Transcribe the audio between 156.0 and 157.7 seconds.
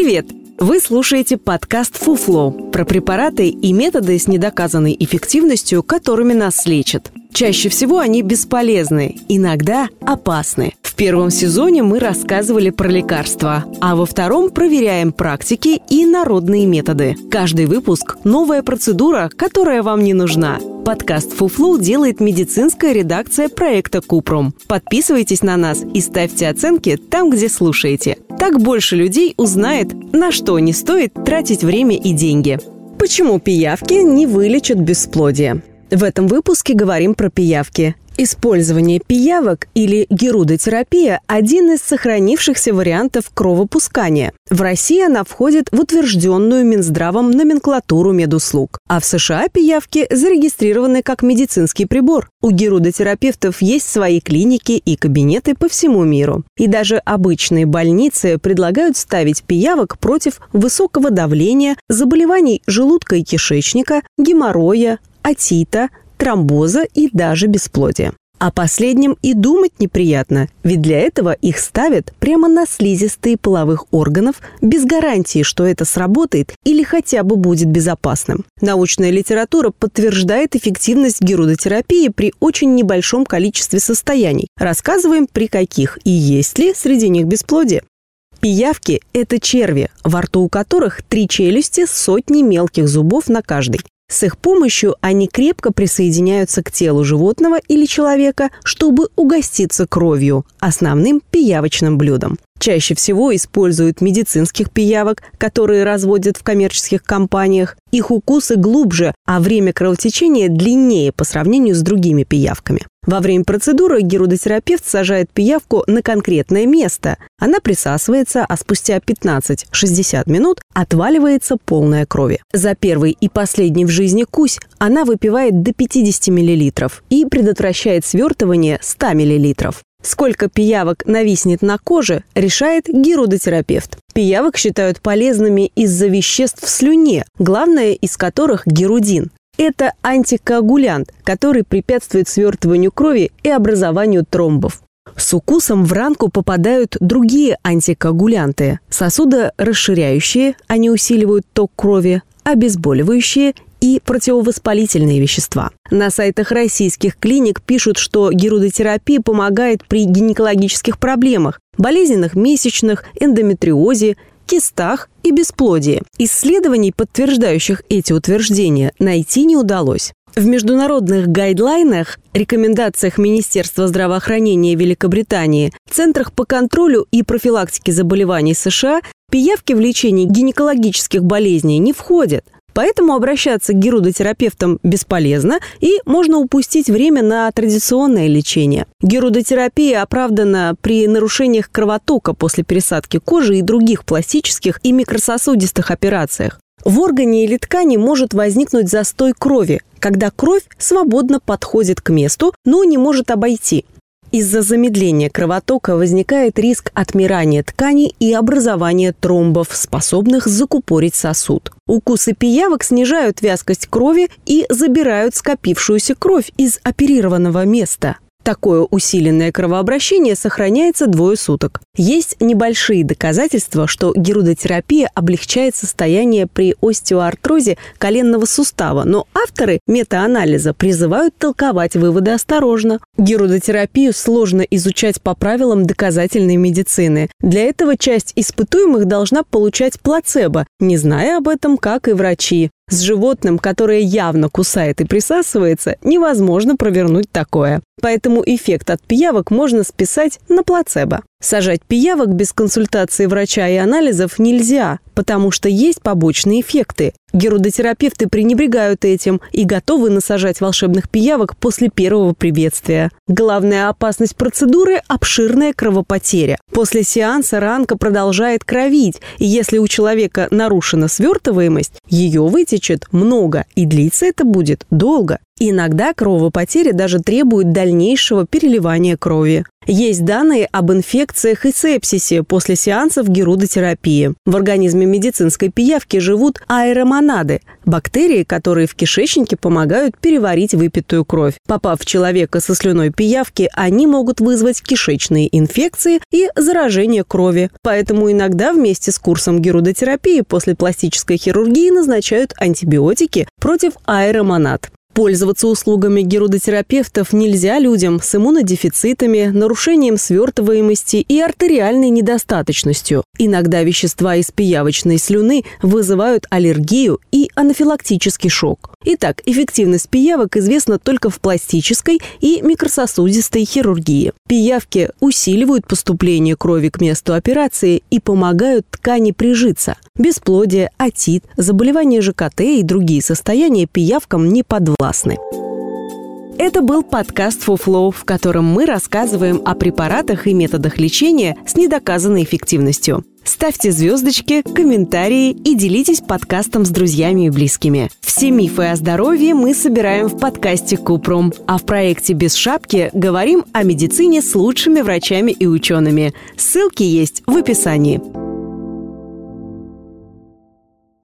сайтах российских клиник